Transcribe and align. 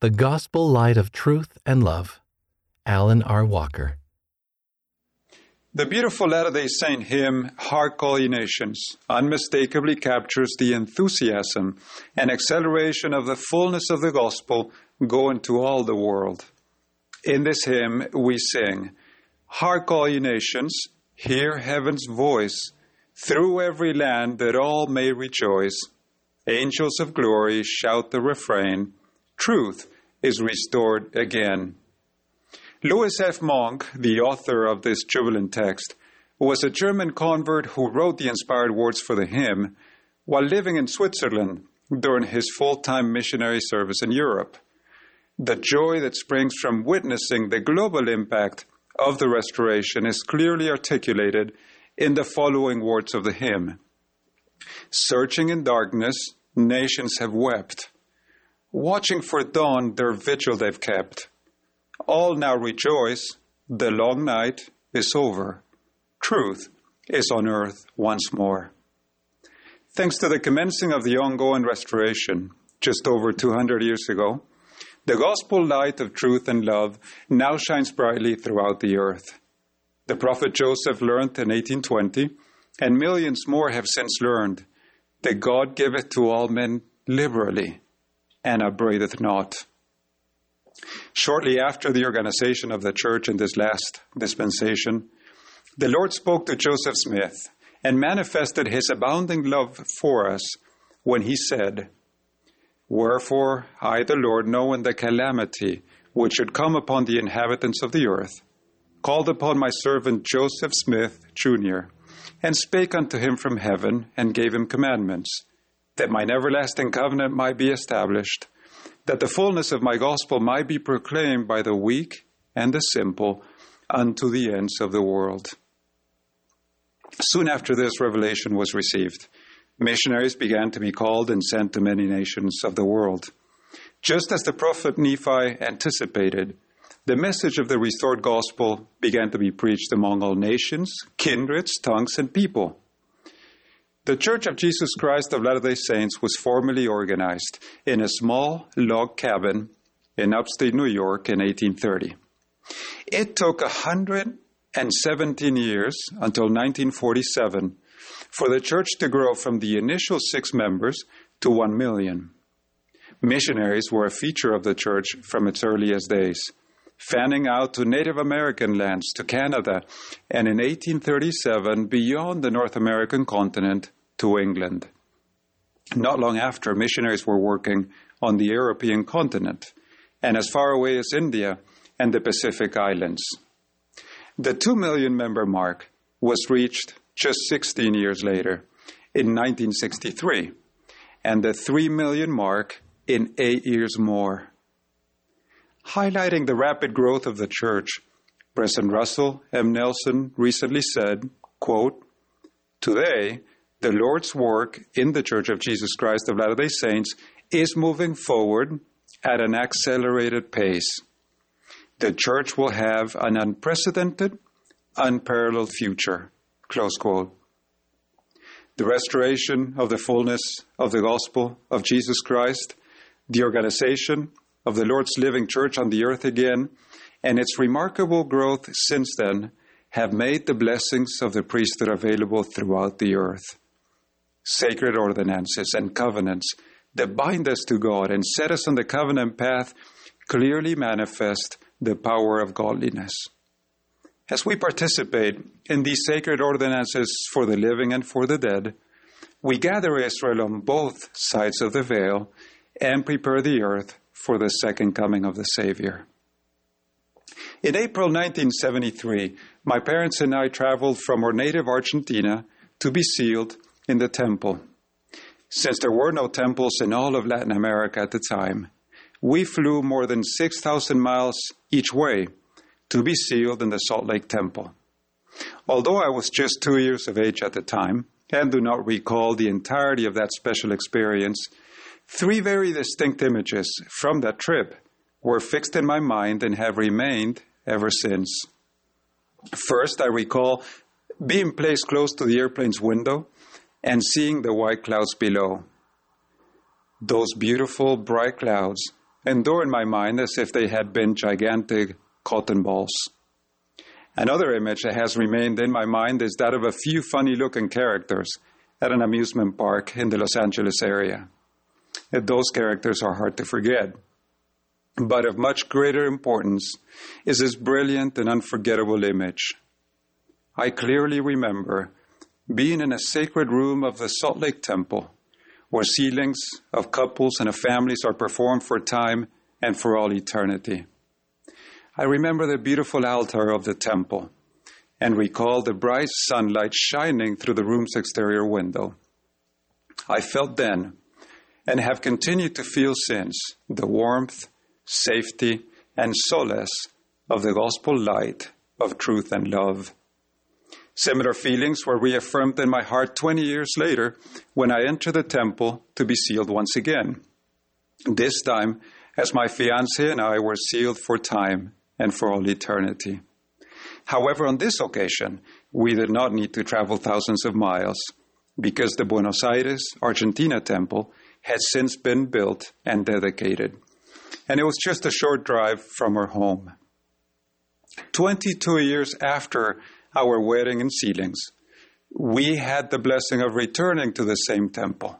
The 0.00 0.10
Gospel 0.10 0.68
Light 0.68 0.96
of 0.96 1.10
Truth 1.10 1.58
and 1.66 1.82
Love. 1.82 2.20
Alan 2.86 3.20
R. 3.20 3.44
Walker. 3.44 3.96
The 5.74 5.86
beautiful 5.86 6.28
Latter 6.28 6.52
day 6.52 6.68
Saint 6.68 7.02
hymn, 7.02 7.50
Hark 7.58 8.00
All 8.00 8.16
Ye 8.16 8.28
Nations, 8.28 8.80
unmistakably 9.10 9.96
captures 9.96 10.54
the 10.56 10.72
enthusiasm 10.72 11.78
and 12.16 12.30
acceleration 12.30 13.12
of 13.12 13.26
the 13.26 13.34
fullness 13.34 13.90
of 13.90 14.00
the 14.00 14.12
gospel 14.12 14.70
going 15.04 15.40
to 15.40 15.60
all 15.64 15.82
the 15.82 15.96
world. 15.96 16.44
In 17.24 17.42
this 17.42 17.64
hymn, 17.64 18.06
we 18.14 18.38
sing, 18.38 18.92
Hark 19.46 19.90
all 19.90 20.08
ye 20.08 20.20
nations, 20.20 20.72
hear 21.16 21.58
heaven's 21.58 22.06
voice, 22.08 22.70
through 23.26 23.62
every 23.62 23.92
land 23.92 24.38
that 24.38 24.54
all 24.54 24.86
may 24.86 25.10
rejoice. 25.10 25.76
Angels 26.46 27.00
of 27.00 27.14
glory 27.14 27.64
shout 27.64 28.12
the 28.12 28.20
refrain, 28.20 28.92
Truth 29.38 29.88
is 30.22 30.42
restored 30.42 31.14
again. 31.14 31.76
Louis 32.82 33.18
F. 33.20 33.40
Monk, 33.40 33.86
the 33.94 34.20
author 34.20 34.66
of 34.66 34.82
this 34.82 35.04
jubilant 35.04 35.52
text, 35.52 35.94
was 36.38 36.62
a 36.62 36.70
German 36.70 37.12
convert 37.12 37.66
who 37.66 37.90
wrote 37.90 38.18
the 38.18 38.28
inspired 38.28 38.72
words 38.74 39.00
for 39.00 39.16
the 39.16 39.26
hymn 39.26 39.76
while 40.24 40.44
living 40.44 40.76
in 40.76 40.86
Switzerland 40.86 41.64
during 42.00 42.24
his 42.24 42.52
full 42.56 42.76
time 42.76 43.12
missionary 43.12 43.60
service 43.60 44.02
in 44.02 44.12
Europe. 44.12 44.56
The 45.38 45.56
joy 45.56 46.00
that 46.00 46.16
springs 46.16 46.54
from 46.60 46.84
witnessing 46.84 47.48
the 47.48 47.60
global 47.60 48.08
impact 48.08 48.66
of 48.98 49.18
the 49.18 49.28
restoration 49.28 50.04
is 50.04 50.22
clearly 50.22 50.68
articulated 50.68 51.52
in 51.96 52.14
the 52.14 52.24
following 52.24 52.80
words 52.80 53.14
of 53.14 53.24
the 53.24 53.32
hymn 53.32 53.78
Searching 54.90 55.48
in 55.48 55.62
darkness, 55.62 56.16
nations 56.56 57.18
have 57.18 57.32
wept. 57.32 57.90
Watching 58.72 59.22
for 59.22 59.42
dawn, 59.42 59.94
their 59.94 60.12
vigil 60.12 60.56
they've 60.56 60.80
kept. 60.80 61.28
All 62.06 62.34
now 62.34 62.54
rejoice, 62.54 63.36
the 63.68 63.90
long 63.90 64.24
night 64.24 64.68
is 64.92 65.12
over. 65.16 65.62
Truth 66.22 66.68
is 67.08 67.30
on 67.32 67.48
earth 67.48 67.86
once 67.96 68.32
more. 68.32 68.72
Thanks 69.96 70.18
to 70.18 70.28
the 70.28 70.38
commencing 70.38 70.92
of 70.92 71.02
the 71.02 71.16
ongoing 71.16 71.64
restoration 71.64 72.50
just 72.80 73.08
over 73.08 73.32
200 73.32 73.82
years 73.82 74.06
ago, 74.08 74.42
the 75.06 75.16
gospel 75.16 75.64
light 75.64 76.00
of 76.00 76.12
truth 76.12 76.48
and 76.48 76.64
love 76.64 76.98
now 77.30 77.56
shines 77.56 77.90
brightly 77.90 78.34
throughout 78.34 78.80
the 78.80 78.98
earth. 78.98 79.40
The 80.06 80.16
prophet 80.16 80.54
Joseph 80.54 81.00
learned 81.00 81.38
in 81.38 81.48
1820, 81.48 82.30
and 82.80 82.98
millions 82.98 83.48
more 83.48 83.70
have 83.70 83.86
since 83.86 84.20
learned, 84.20 84.66
that 85.22 85.40
God 85.40 85.74
giveth 85.74 86.10
to 86.10 86.30
all 86.30 86.48
men 86.48 86.82
liberally, 87.06 87.80
and 88.44 88.62
upbraideth 88.62 89.20
not. 89.20 89.66
Shortly 91.12 91.58
after 91.58 91.92
the 91.92 92.04
organization 92.04 92.70
of 92.70 92.82
the 92.82 92.92
church 92.92 93.28
in 93.28 93.36
this 93.36 93.56
last 93.56 94.00
dispensation, 94.16 95.08
the 95.76 95.88
Lord 95.88 96.12
spoke 96.12 96.46
to 96.46 96.56
Joseph 96.56 96.96
Smith 96.96 97.50
and 97.84 98.00
manifested 98.00 98.68
his 98.68 98.90
abounding 98.90 99.44
love 99.44 99.78
for 100.00 100.30
us 100.30 100.42
when 101.02 101.22
he 101.22 101.36
said, 101.36 101.90
Wherefore 102.88 103.66
I, 103.80 104.02
the 104.02 104.16
Lord, 104.16 104.46
knowing 104.46 104.82
the 104.82 104.94
calamity 104.94 105.82
which 106.12 106.34
should 106.34 106.52
come 106.52 106.74
upon 106.74 107.04
the 107.04 107.18
inhabitants 107.18 107.82
of 107.82 107.92
the 107.92 108.06
earth, 108.06 108.42
called 109.02 109.28
upon 109.28 109.58
my 109.58 109.70
servant 109.70 110.24
Joseph 110.24 110.72
Smith, 110.74 111.20
Jr., 111.34 111.90
and 112.42 112.56
spake 112.56 112.94
unto 112.94 113.18
him 113.18 113.36
from 113.36 113.58
heaven, 113.58 114.06
and 114.16 114.34
gave 114.34 114.54
him 114.54 114.66
commandments, 114.66 115.44
that 115.98 116.10
mine 116.10 116.30
everlasting 116.30 116.90
covenant 116.90 117.34
might 117.34 117.56
be 117.56 117.70
established, 117.70 118.46
that 119.06 119.20
the 119.20 119.28
fullness 119.28 119.70
of 119.70 119.82
my 119.82 119.96
gospel 119.96 120.40
might 120.40 120.66
be 120.66 120.78
proclaimed 120.78 121.46
by 121.46 121.62
the 121.62 121.74
weak 121.74 122.26
and 122.56 122.72
the 122.72 122.80
simple 122.80 123.42
unto 123.90 124.30
the 124.30 124.52
ends 124.52 124.80
of 124.80 124.92
the 124.92 125.02
world. 125.02 125.48
Soon 127.20 127.48
after 127.48 127.74
this 127.74 128.00
revelation 128.00 128.54
was 128.54 128.74
received, 128.74 129.28
missionaries 129.78 130.34
began 130.34 130.70
to 130.70 130.80
be 130.80 130.92
called 130.92 131.30
and 131.30 131.42
sent 131.42 131.72
to 131.72 131.80
many 131.80 132.06
nations 132.06 132.60
of 132.64 132.74
the 132.74 132.84
world. 132.84 133.30
Just 134.02 134.30
as 134.32 134.42
the 134.42 134.52
prophet 134.52 134.98
Nephi 134.98 135.56
anticipated, 135.60 136.56
the 137.06 137.16
message 137.16 137.58
of 137.58 137.68
the 137.68 137.78
restored 137.78 138.20
gospel 138.20 138.88
began 139.00 139.30
to 139.30 139.38
be 139.38 139.50
preached 139.50 139.92
among 139.92 140.22
all 140.22 140.34
nations, 140.34 140.94
kindreds, 141.16 141.78
tongues, 141.80 142.18
and 142.18 142.32
people. 142.32 142.78
The 144.08 144.16
Church 144.16 144.46
of 144.46 144.56
Jesus 144.56 144.94
Christ 144.98 145.34
of 145.34 145.42
Latter 145.42 145.60
day 145.60 145.74
Saints 145.74 146.22
was 146.22 146.34
formally 146.34 146.86
organized 146.86 147.58
in 147.84 148.00
a 148.00 148.08
small 148.08 148.66
log 148.74 149.18
cabin 149.18 149.68
in 150.16 150.32
upstate 150.32 150.72
New 150.72 150.86
York 150.86 151.28
in 151.28 151.40
1830. 151.40 152.16
It 153.12 153.36
took 153.36 153.60
117 153.60 155.56
years 155.56 155.94
until 156.12 156.44
1947 156.44 157.76
for 158.30 158.48
the 158.48 158.62
church 158.62 158.88
to 158.98 159.10
grow 159.10 159.34
from 159.34 159.58
the 159.58 159.76
initial 159.76 160.18
six 160.18 160.54
members 160.54 161.04
to 161.42 161.50
one 161.50 161.76
million. 161.76 162.30
Missionaries 163.20 163.92
were 163.92 164.06
a 164.06 164.10
feature 164.10 164.54
of 164.54 164.62
the 164.62 164.74
church 164.74 165.08
from 165.22 165.46
its 165.46 165.62
earliest 165.62 166.08
days 166.08 166.40
fanning 166.98 167.46
out 167.46 167.74
to 167.74 167.84
Native 167.84 168.16
American 168.16 168.76
lands, 168.76 169.12
to 169.14 169.22
Canada, 169.22 169.82
and 170.30 170.48
in 170.48 170.56
1837 170.56 171.86
beyond 171.86 172.42
the 172.42 172.50
North 172.50 172.74
American 172.74 173.24
continent 173.24 173.90
to 174.18 174.38
England. 174.38 174.88
Not 175.96 176.18
long 176.18 176.38
after, 176.38 176.74
missionaries 176.74 177.26
were 177.26 177.38
working 177.38 177.90
on 178.20 178.36
the 178.36 178.46
European 178.46 179.04
continent 179.04 179.72
and 180.22 180.36
as 180.36 180.48
far 180.48 180.70
away 180.70 180.98
as 180.98 181.12
India 181.16 181.58
and 181.98 182.12
the 182.12 182.20
Pacific 182.20 182.76
Islands. 182.76 183.22
The 184.36 184.54
2 184.54 184.76
million 184.76 185.16
member 185.16 185.46
mark 185.46 185.90
was 186.20 186.50
reached 186.50 186.94
just 187.16 187.38
16 187.48 187.94
years 187.94 188.22
later 188.22 188.64
in 189.14 189.34
1963, 189.34 190.52
and 191.24 191.42
the 191.42 191.54
3 191.54 191.88
million 191.88 192.30
mark 192.30 192.82
in 193.06 193.34
eight 193.38 193.64
years 193.64 193.98
more 193.98 194.52
highlighting 195.88 196.46
the 196.46 196.54
rapid 196.54 196.92
growth 196.92 197.26
of 197.26 197.38
the 197.38 197.48
church. 197.50 197.88
President 198.54 198.92
Russell 198.92 199.42
M. 199.52 199.72
Nelson 199.72 200.32
recently 200.36 200.82
said, 200.82 201.30
quote, 201.60 202.04
Today, 202.80 203.40
the 203.80 203.92
Lord's 203.92 204.34
work 204.34 204.80
in 204.94 205.12
the 205.12 205.22
Church 205.22 205.48
of 205.48 205.60
Jesus 205.60 205.94
Christ 205.94 206.28
of 206.28 206.36
Latter 206.36 206.56
day 206.56 206.68
Saints 206.68 207.14
is 207.50 207.76
moving 207.76 208.14
forward 208.14 208.80
at 209.22 209.40
an 209.40 209.54
accelerated 209.54 210.50
pace. 210.50 211.00
The 212.00 212.12
church 212.12 212.56
will 212.56 212.70
have 212.70 213.14
an 213.14 213.36
unprecedented, 213.36 214.38
unparalleled 214.96 215.70
future. 215.70 216.32
Close 216.68 216.96
quote. 216.96 217.36
The 218.76 218.84
restoration 218.84 219.74
of 219.78 219.90
the 219.90 219.98
fullness 219.98 220.40
of 220.78 220.92
the 220.92 221.02
gospel 221.02 221.58
of 221.70 221.84
Jesus 221.84 222.20
Christ, 222.20 222.74
the 223.28 223.44
organization 223.44 224.30
of 224.66 224.74
the 224.74 224.84
Lord's 224.84 225.16
living 225.18 225.46
church 225.46 225.78
on 225.78 225.90
the 225.90 226.04
earth 226.04 226.24
again, 226.24 226.70
and 227.22 227.38
its 227.38 227.58
remarkable 227.58 228.24
growth 228.24 228.68
since 228.72 229.14
then 229.16 229.52
have 229.90 230.12
made 230.12 230.46
the 230.46 230.54
blessings 230.54 231.18
of 231.22 231.32
the 231.32 231.42
priesthood 231.42 231.88
available 231.88 232.42
throughout 232.42 232.98
the 232.98 233.14
earth. 233.14 233.58
Sacred 234.50 234.96
ordinances 234.96 235.74
and 235.76 235.94
covenants 235.94 236.54
that 236.94 237.14
bind 237.14 237.46
us 237.46 237.64
to 237.68 237.78
God 237.78 238.10
and 238.10 238.24
set 238.24 238.50
us 238.50 238.66
on 238.66 238.76
the 238.76 238.84
covenant 238.84 239.36
path 239.36 239.74
clearly 240.26 240.74
manifest 240.74 241.58
the 241.82 241.94
power 241.94 242.40
of 242.40 242.54
godliness. 242.54 243.12
As 244.30 244.46
we 244.46 244.56
participate 244.56 245.38
in 245.66 245.82
these 245.82 246.00
sacred 246.06 246.40
ordinances 246.40 247.14
for 247.30 247.44
the 247.44 247.58
living 247.58 247.92
and 247.92 248.06
for 248.06 248.26
the 248.26 248.38
dead, 248.38 248.74
we 249.42 249.58
gather 249.58 249.98
Israel 249.98 250.40
on 250.40 250.60
both 250.60 251.10
sides 251.12 251.60
of 251.60 251.74
the 251.74 251.82
veil 251.82 252.32
and 252.80 253.04
prepare 253.04 253.42
the 253.42 253.62
earth 253.62 253.98
for 254.14 254.38
the 254.38 254.48
second 254.48 254.92
coming 254.92 255.26
of 255.26 255.34
the 255.34 255.44
Savior. 255.44 256.06
In 257.62 257.76
April 257.76 258.06
1973, 258.06 259.36
my 259.64 259.78
parents 259.78 260.22
and 260.22 260.34
I 260.34 260.48
traveled 260.48 260.98
from 260.98 261.22
our 261.22 261.34
native 261.34 261.68
Argentina 261.68 262.46
to 262.80 262.90
be 262.90 263.02
sealed 263.02 263.58
in 263.88 263.98
the 263.98 264.08
temple. 264.08 264.60
Since 265.50 265.78
there 265.80 265.90
were 265.90 266.12
no 266.12 266.28
temples 266.28 266.80
in 266.80 266.92
all 266.92 267.16
of 267.16 267.26
Latin 267.26 267.52
America 267.52 268.00
at 268.00 268.10
the 268.10 268.20
time, 268.20 268.70
we 269.20 269.44
flew 269.44 269.82
more 269.82 270.06
than 270.06 270.22
6,000 270.22 271.00
miles 271.00 271.36
each 271.70 271.92
way 271.92 272.28
to 272.90 273.02
be 273.02 273.14
sealed 273.14 273.62
in 273.62 273.70
the 273.70 273.78
Salt 273.78 274.06
Lake 274.06 274.28
Temple. 274.28 274.72
Although 275.68 275.96
I 275.96 276.08
was 276.08 276.30
just 276.30 276.60
two 276.60 276.78
years 276.78 277.08
of 277.08 277.18
age 277.18 277.42
at 277.42 277.54
the 277.54 277.62
time 277.62 278.06
and 278.30 278.52
do 278.52 278.60
not 278.60 278.86
recall 278.86 279.34
the 279.34 279.48
entirety 279.48 280.04
of 280.04 280.14
that 280.14 280.32
special 280.32 280.72
experience, 280.72 281.48
Three 282.08 282.40
very 282.40 282.72
distinct 282.72 283.22
images 283.22 283.70
from 283.90 284.22
that 284.22 284.38
trip 284.38 284.74
were 285.22 285.40
fixed 285.40 285.76
in 285.76 285.84
my 285.84 286.00
mind 286.00 286.42
and 286.42 286.54
have 286.54 286.78
remained 286.78 287.42
ever 287.66 287.90
since. 287.90 288.44
First, 289.54 290.00
I 290.00 290.06
recall 290.06 290.64
being 291.24 291.52
placed 291.52 291.86
close 291.86 292.12
to 292.14 292.24
the 292.24 292.38
airplane's 292.38 292.80
window 292.80 293.26
and 293.82 294.02
seeing 294.02 294.42
the 294.42 294.54
white 294.54 294.82
clouds 294.82 295.14
below. 295.14 295.64
Those 297.00 297.32
beautiful 297.38 297.96
bright 297.96 298.38
clouds 298.38 298.92
endure 299.24 299.62
in 299.62 299.70
my 299.70 299.84
mind 299.84 300.20
as 300.20 300.34
if 300.36 300.52
they 300.52 300.68
had 300.68 300.92
been 300.92 301.14
gigantic 301.14 301.96
cotton 302.24 302.62
balls. 302.62 302.92
Another 304.16 304.52
image 304.52 304.82
that 304.82 304.94
has 304.94 305.16
remained 305.16 305.60
in 305.60 305.70
my 305.70 305.84
mind 305.84 306.22
is 306.22 306.34
that 306.38 306.54
of 306.54 306.64
a 306.64 306.72
few 306.72 307.02
funny 307.02 307.36
looking 307.36 307.68
characters 307.68 308.28
at 308.80 308.90
an 308.90 309.02
amusement 309.02 309.56
park 309.56 309.96
in 309.96 310.08
the 310.08 310.18
Los 310.18 310.34
Angeles 310.36 310.82
area. 310.82 311.28
Those 312.10 312.50
characters 312.52 313.00
are 313.02 313.14
hard 313.14 313.36
to 313.36 313.44
forget. 313.44 313.92
But 314.96 315.24
of 315.24 315.38
much 315.38 315.68
greater 315.68 316.04
importance 316.06 316.74
is 317.24 317.38
this 317.38 317.54
brilliant 317.54 318.18
and 318.18 318.28
unforgettable 318.28 319.04
image. 319.04 319.54
I 320.56 320.70
clearly 320.70 321.20
remember 321.20 321.92
being 322.52 322.80
in 322.80 322.92
a 322.92 322.98
sacred 322.98 323.50
room 323.50 323.84
of 323.84 323.98
the 323.98 324.08
Salt 324.08 324.38
Lake 324.38 324.62
Temple, 324.62 325.10
where 325.70 325.84
sealings 325.84 326.38
of 326.72 326.90
couples 326.90 327.40
and 327.40 327.48
of 327.48 327.56
families 327.56 328.04
are 328.06 328.14
performed 328.14 328.62
for 328.62 328.78
time 328.78 329.28
and 329.62 329.78
for 329.78 329.96
all 329.96 330.12
eternity. 330.12 330.86
I 331.96 332.04
remember 332.04 332.46
the 332.46 332.58
beautiful 332.58 333.04
altar 333.04 333.50
of 333.50 333.64
the 333.64 333.74
temple 333.74 334.30
and 335.00 335.16
recall 335.16 335.62
the 335.62 335.74
bright 335.74 336.08
sunlight 336.10 336.72
shining 336.72 337.36
through 337.36 337.54
the 337.54 337.64
room's 337.64 337.96
exterior 337.96 338.46
window. 338.46 338.94
I 340.08 340.20
felt 340.20 340.56
then, 340.56 340.94
and 341.66 341.80
have 341.80 342.00
continued 342.00 342.54
to 342.54 342.64
feel 342.64 342.94
since, 342.94 343.36
the 343.68 343.86
warmth, 343.86 344.48
safety, 344.86 345.64
and 345.96 346.14
solace 346.16 346.86
of 347.28 347.42
the 347.42 347.52
gospel 347.52 347.98
light 347.98 348.50
of 348.80 348.96
truth 348.96 349.32
and 349.32 349.48
love. 349.48 349.92
Similar 350.98 351.32
feelings 351.32 351.86
were 351.86 351.96
reaffirmed 351.96 352.58
in 352.58 352.68
my 352.68 352.82
heart 352.82 353.14
20 353.14 353.40
years 353.40 353.70
later 353.76 354.16
when 354.54 354.72
I 354.72 354.82
entered 354.84 355.12
the 355.12 355.22
temple 355.22 355.84
to 355.94 356.04
be 356.04 356.16
sealed 356.16 356.50
once 356.50 356.74
again. 356.74 357.20
This 358.04 358.42
time, 358.42 358.80
as 359.16 359.32
my 359.32 359.46
fiancée 359.46 360.10
and 360.10 360.20
I 360.20 360.40
were 360.40 360.56
sealed 360.56 360.98
for 360.98 361.16
time 361.16 361.74
and 362.00 362.12
for 362.12 362.32
all 362.32 362.50
eternity. 362.50 363.20
However, 364.06 364.44
on 364.48 364.58
this 364.58 364.80
occasion, 364.80 365.40
we 365.70 365.94
did 365.94 366.10
not 366.10 366.32
need 366.32 366.52
to 366.54 366.64
travel 366.64 366.96
thousands 366.96 367.44
of 367.44 367.54
miles 367.54 367.98
because 368.58 368.94
the 368.94 369.04
Buenos 369.04 369.44
Aires, 369.44 369.84
Argentina 370.02 370.60
temple 370.60 371.12
had 371.42 371.60
since 371.60 371.96
been 371.96 372.26
built 372.26 372.72
and 372.84 373.06
dedicated. 373.06 373.76
And 374.48 374.58
it 374.58 374.64
was 374.64 374.78
just 374.82 375.06
a 375.06 375.12
short 375.12 375.44
drive 375.44 375.80
from 375.80 376.16
our 376.16 376.26
home. 376.26 376.72
22 378.12 378.78
years 378.78 379.14
after 379.20 379.80
our 380.16 380.40
wedding 380.40 380.80
and 380.80 380.92
sealings, 380.92 381.38
we 382.16 382.56
had 382.56 382.90
the 382.90 382.98
blessing 382.98 383.42
of 383.42 383.54
returning 383.54 384.12
to 384.14 384.24
the 384.24 384.34
same 384.34 384.70
temple. 384.70 385.18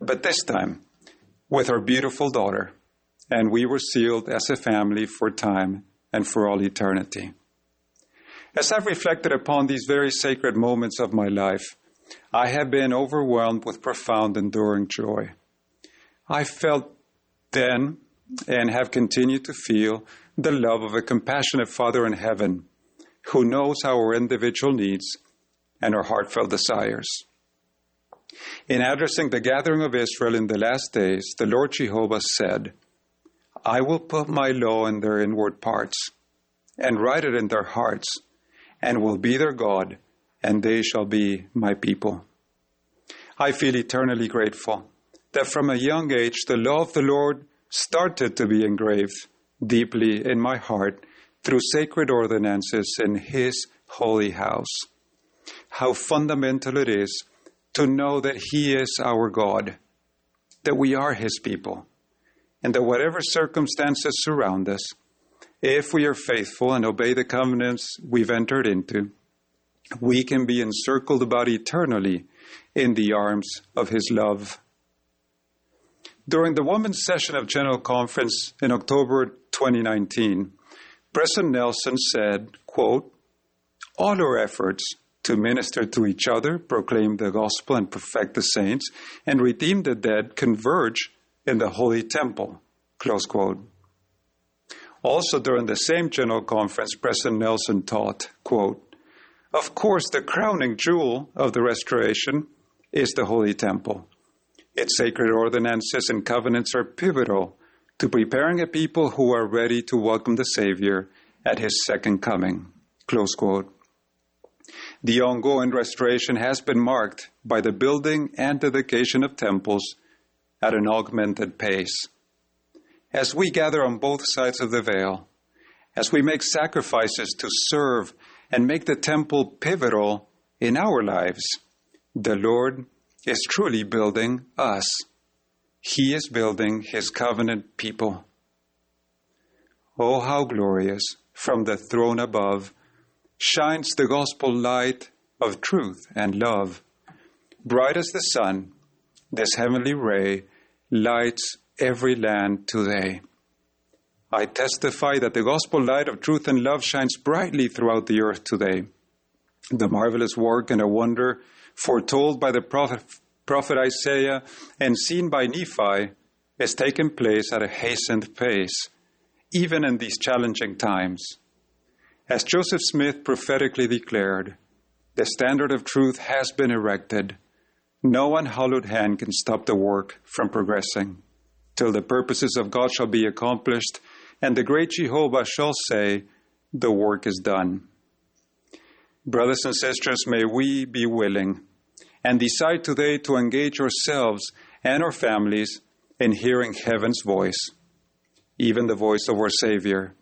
But 0.00 0.22
this 0.22 0.42
time, 0.42 0.82
with 1.48 1.70
our 1.70 1.80
beautiful 1.80 2.30
daughter, 2.30 2.72
and 3.30 3.50
we 3.50 3.64
were 3.64 3.78
sealed 3.78 4.28
as 4.28 4.50
a 4.50 4.56
family 4.56 5.06
for 5.06 5.30
time 5.30 5.84
and 6.12 6.26
for 6.26 6.48
all 6.48 6.62
eternity. 6.62 7.32
As 8.56 8.70
I've 8.70 8.86
reflected 8.86 9.32
upon 9.32 9.66
these 9.66 9.84
very 9.88 10.10
sacred 10.10 10.56
moments 10.56 11.00
of 11.00 11.12
my 11.12 11.28
life, 11.28 11.76
I 12.32 12.48
have 12.48 12.70
been 12.70 12.92
overwhelmed 12.92 13.64
with 13.64 13.82
profound, 13.82 14.36
enduring 14.36 14.88
joy. 14.88 15.30
I 16.28 16.44
felt 16.44 16.92
then 17.52 17.98
and 18.46 18.70
have 18.70 18.90
continued 18.90 19.44
to 19.46 19.52
feel 19.52 20.04
the 20.36 20.52
love 20.52 20.82
of 20.82 20.94
a 20.94 21.02
compassionate 21.02 21.68
Father 21.68 22.06
in 22.06 22.14
heaven 22.14 22.64
who 23.28 23.44
knows 23.44 23.76
our 23.84 24.14
individual 24.14 24.72
needs 24.72 25.16
and 25.80 25.94
our 25.94 26.02
heartfelt 26.02 26.50
desires. 26.50 27.08
In 28.68 28.82
addressing 28.82 29.30
the 29.30 29.40
gathering 29.40 29.82
of 29.82 29.94
Israel 29.94 30.34
in 30.34 30.48
the 30.48 30.58
last 30.58 30.92
days, 30.92 31.34
the 31.38 31.46
Lord 31.46 31.72
Jehovah 31.72 32.20
said, 32.20 32.72
I 33.64 33.80
will 33.80 34.00
put 34.00 34.28
my 34.28 34.48
law 34.48 34.86
in 34.86 35.00
their 35.00 35.20
inward 35.20 35.60
parts, 35.60 35.96
and 36.76 37.00
write 37.00 37.24
it 37.24 37.34
in 37.34 37.48
their 37.48 37.62
hearts, 37.62 38.08
and 38.82 39.00
will 39.00 39.16
be 39.16 39.36
their 39.36 39.52
God, 39.52 39.98
and 40.42 40.62
they 40.62 40.82
shall 40.82 41.04
be 41.04 41.46
my 41.54 41.74
people. 41.74 42.24
I 43.38 43.52
feel 43.52 43.76
eternally 43.76 44.28
grateful 44.28 44.90
that 45.32 45.46
from 45.46 45.70
a 45.70 45.76
young 45.76 46.12
age 46.12 46.44
the 46.46 46.56
law 46.56 46.82
of 46.82 46.92
the 46.92 47.02
Lord 47.02 47.46
started 47.70 48.36
to 48.36 48.46
be 48.46 48.64
engraved 48.64 49.28
deeply 49.66 50.24
in 50.24 50.40
my 50.40 50.56
heart 50.56 51.04
through 51.42 51.60
sacred 51.72 52.10
ordinances 52.10 52.96
in 53.02 53.16
His 53.16 53.66
holy 53.86 54.30
house. 54.30 54.80
How 55.68 55.92
fundamental 55.92 56.78
it 56.78 56.88
is 56.88 57.24
to 57.74 57.86
know 57.86 58.20
that 58.20 58.40
He 58.50 58.74
is 58.74 58.98
our 59.02 59.28
God, 59.30 59.76
that 60.62 60.76
we 60.76 60.94
are 60.94 61.14
His 61.14 61.38
people 61.42 61.86
and 62.64 62.74
that 62.74 62.82
whatever 62.82 63.20
circumstances 63.20 64.14
surround 64.22 64.68
us, 64.68 64.80
if 65.60 65.92
we 65.92 66.06
are 66.06 66.14
faithful 66.14 66.72
and 66.72 66.84
obey 66.84 67.12
the 67.12 67.24
covenants 67.24 67.96
we've 68.02 68.30
entered 68.30 68.66
into, 68.66 69.10
we 70.00 70.24
can 70.24 70.46
be 70.46 70.62
encircled 70.62 71.22
about 71.22 71.48
eternally 71.48 72.24
in 72.74 72.94
the 72.94 73.12
arms 73.12 73.60
of 73.76 73.90
His 73.90 74.08
love. 74.10 74.58
During 76.26 76.54
the 76.54 76.64
Women's 76.64 77.04
Session 77.04 77.36
of 77.36 77.46
General 77.46 77.78
Conference 77.78 78.54
in 78.62 78.72
October 78.72 79.26
2019, 79.50 80.52
President 81.12 81.52
Nelson 81.52 81.98
said, 81.98 82.52
quote, 82.66 83.12
All 83.98 84.18
our 84.18 84.38
efforts 84.38 84.82
to 85.24 85.36
minister 85.36 85.84
to 85.84 86.06
each 86.06 86.26
other, 86.26 86.58
proclaim 86.58 87.18
the 87.18 87.30
gospel, 87.30 87.76
and 87.76 87.90
perfect 87.90 88.34
the 88.34 88.40
saints, 88.40 88.90
and 89.26 89.42
redeem 89.42 89.82
the 89.82 89.94
dead 89.94 90.34
converge 90.34 91.12
in 91.46 91.58
the 91.58 91.68
Holy 91.68 92.02
Temple. 92.02 92.62
Close 92.98 93.26
quote. 93.26 93.58
Also, 95.02 95.38
during 95.38 95.66
the 95.66 95.76
same 95.76 96.08
general 96.08 96.40
conference, 96.40 96.94
President 96.94 97.38
Nelson 97.38 97.82
taught, 97.82 98.30
quote, 98.42 98.96
Of 99.52 99.74
course, 99.74 100.08
the 100.08 100.22
crowning 100.22 100.78
jewel 100.78 101.28
of 101.36 101.52
the 101.52 101.62
restoration 101.62 102.46
is 102.92 103.12
the 103.12 103.26
Holy 103.26 103.52
Temple. 103.52 104.08
Its 104.74 104.96
sacred 104.96 105.30
ordinances 105.30 106.08
and 106.08 106.24
covenants 106.24 106.74
are 106.74 106.84
pivotal 106.84 107.56
to 107.98 108.08
preparing 108.08 108.60
a 108.60 108.66
people 108.66 109.10
who 109.10 109.32
are 109.32 109.46
ready 109.46 109.80
to 109.82 109.96
welcome 109.96 110.34
the 110.34 110.44
Savior 110.44 111.08
at 111.46 111.60
his 111.60 111.84
second 111.86 112.18
coming. 112.18 112.66
Close 113.06 113.34
quote. 113.34 113.70
The 115.02 115.20
ongoing 115.20 115.70
restoration 115.70 116.36
has 116.36 116.60
been 116.60 116.80
marked 116.80 117.30
by 117.44 117.60
the 117.60 117.72
building 117.72 118.30
and 118.36 118.58
dedication 118.58 119.22
of 119.22 119.36
temples 119.36 119.94
at 120.60 120.74
an 120.74 120.88
augmented 120.88 121.58
pace. 121.58 122.08
As 123.12 123.34
we 123.34 123.50
gather 123.50 123.84
on 123.84 123.98
both 123.98 124.22
sides 124.24 124.60
of 124.60 124.72
the 124.72 124.82
veil, 124.82 125.28
as 125.94 126.10
we 126.10 126.22
make 126.22 126.42
sacrifices 126.42 127.28
to 127.38 127.48
serve 127.48 128.12
and 128.50 128.66
make 128.66 128.86
the 128.86 128.96
temple 128.96 129.46
pivotal 129.60 130.28
in 130.58 130.76
our 130.76 131.04
lives, 131.04 131.44
the 132.16 132.34
Lord 132.34 132.86
is 133.26 133.46
truly 133.50 133.82
building 133.82 134.46
us. 134.56 134.86
He 135.80 136.14
is 136.14 136.28
building 136.28 136.82
His 136.82 137.10
covenant 137.10 137.76
people. 137.76 138.24
Oh, 139.98 140.20
how 140.20 140.44
glorious 140.44 141.02
from 141.32 141.64
the 141.64 141.76
throne 141.76 142.18
above 142.18 142.72
shines 143.38 143.90
the 143.90 144.06
gospel 144.06 144.54
light 144.54 145.10
of 145.40 145.60
truth 145.60 146.06
and 146.14 146.34
love. 146.36 146.82
Bright 147.64 147.96
as 147.96 148.08
the 148.12 148.20
sun, 148.20 148.72
this 149.32 149.54
heavenly 149.56 149.94
ray 149.94 150.44
lights 150.90 151.56
every 151.78 152.14
land 152.14 152.68
today. 152.68 153.20
I 154.32 154.46
testify 154.46 155.18
that 155.20 155.34
the 155.34 155.44
gospel 155.44 155.82
light 155.82 156.08
of 156.08 156.20
truth 156.20 156.48
and 156.48 156.62
love 156.62 156.82
shines 156.82 157.16
brightly 157.16 157.68
throughout 157.68 158.06
the 158.06 158.20
earth 158.22 158.44
today. 158.44 158.84
The 159.70 159.88
marvelous 159.88 160.36
work 160.36 160.70
and 160.70 160.80
a 160.80 160.88
wonder 160.88 161.40
foretold 161.74 162.40
by 162.40 162.50
the 162.52 162.60
prophet, 162.60 163.02
prophet 163.46 163.78
Isaiah 163.78 164.42
and 164.80 164.96
seen 164.98 165.28
by 165.28 165.46
Nephi 165.46 166.12
has 166.58 166.74
taken 166.74 167.10
place 167.10 167.52
at 167.52 167.62
a 167.62 167.68
hastened 167.68 168.36
pace, 168.36 168.88
even 169.52 169.84
in 169.84 169.98
these 169.98 170.18
challenging 170.18 170.76
times. 170.76 171.38
As 172.28 172.44
Joseph 172.44 172.80
Smith 172.82 173.24
prophetically 173.24 173.86
declared, 173.86 174.56
the 175.16 175.26
standard 175.26 175.72
of 175.72 175.84
truth 175.84 176.18
has 176.18 176.52
been 176.52 176.70
erected 176.70 177.36
no 178.06 178.36
unhallowed 178.36 178.84
hand 178.84 179.18
can 179.18 179.32
stop 179.32 179.64
the 179.64 179.74
work 179.74 180.20
from 180.24 180.50
progressing 180.50 181.22
till 181.74 181.90
the 181.90 182.02
purposes 182.02 182.54
of 182.60 182.70
God 182.70 182.92
shall 182.92 183.06
be 183.06 183.24
accomplished, 183.24 183.98
and 184.42 184.54
the 184.54 184.62
great 184.62 184.90
Jehovah 184.90 185.46
shall 185.46 185.72
say, 185.88 186.24
The 186.74 186.92
work 186.92 187.26
is 187.26 187.40
done. 187.42 187.88
Brothers 189.26 189.60
and 189.64 189.74
sisters, 189.74 190.26
may 190.26 190.44
we 190.44 190.84
be 190.84 191.06
willing 191.06 191.62
and 192.22 192.38
decide 192.38 192.84
today 192.84 193.18
to 193.18 193.36
engage 193.36 193.80
ourselves 193.80 194.52
and 194.82 195.02
our 195.02 195.12
families 195.12 195.80
in 196.20 196.32
hearing 196.32 196.74
heaven's 196.74 197.22
voice, 197.24 197.70
even 198.58 198.86
the 198.86 198.94
voice 198.94 199.26
of 199.28 199.36
our 199.36 199.48
Savior. 199.48 200.14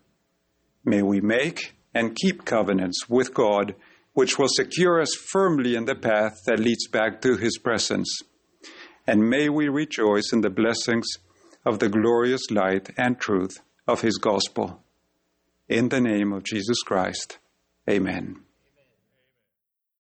May 0.85 1.02
we 1.02 1.21
make 1.21 1.75
and 1.94 2.16
keep 2.16 2.44
covenants 2.44 3.09
with 3.09 3.35
God 3.35 3.75
which 4.14 4.38
will 4.38 4.49
secure 4.49 5.00
us 5.00 5.14
firmly 5.14 5.75
in 5.75 5.87
the 5.87 5.94
path 5.94 6.35
that 6.47 6.59
leads 6.59 6.87
back 6.87 7.21
to 7.23 7.37
His 7.37 7.59
presence. 7.59 8.21
And 9.06 9.28
may 9.28 9.49
we 9.49 9.68
rejoice 9.68 10.32
in 10.32 10.42
the 10.42 10.50
blessings 10.50 11.06
of 11.64 11.78
the 11.78 11.88
glorious 11.88 12.50
light 12.50 12.90
and 12.97 13.18
truth 13.18 13.59
of 13.87 14.00
his 14.00 14.18
gospel. 14.18 14.82
In 15.68 15.88
the 15.88 16.00
name 16.00 16.32
of 16.32 16.44
Jesus 16.44 16.82
Christ, 16.82 17.38
amen. 17.88 18.41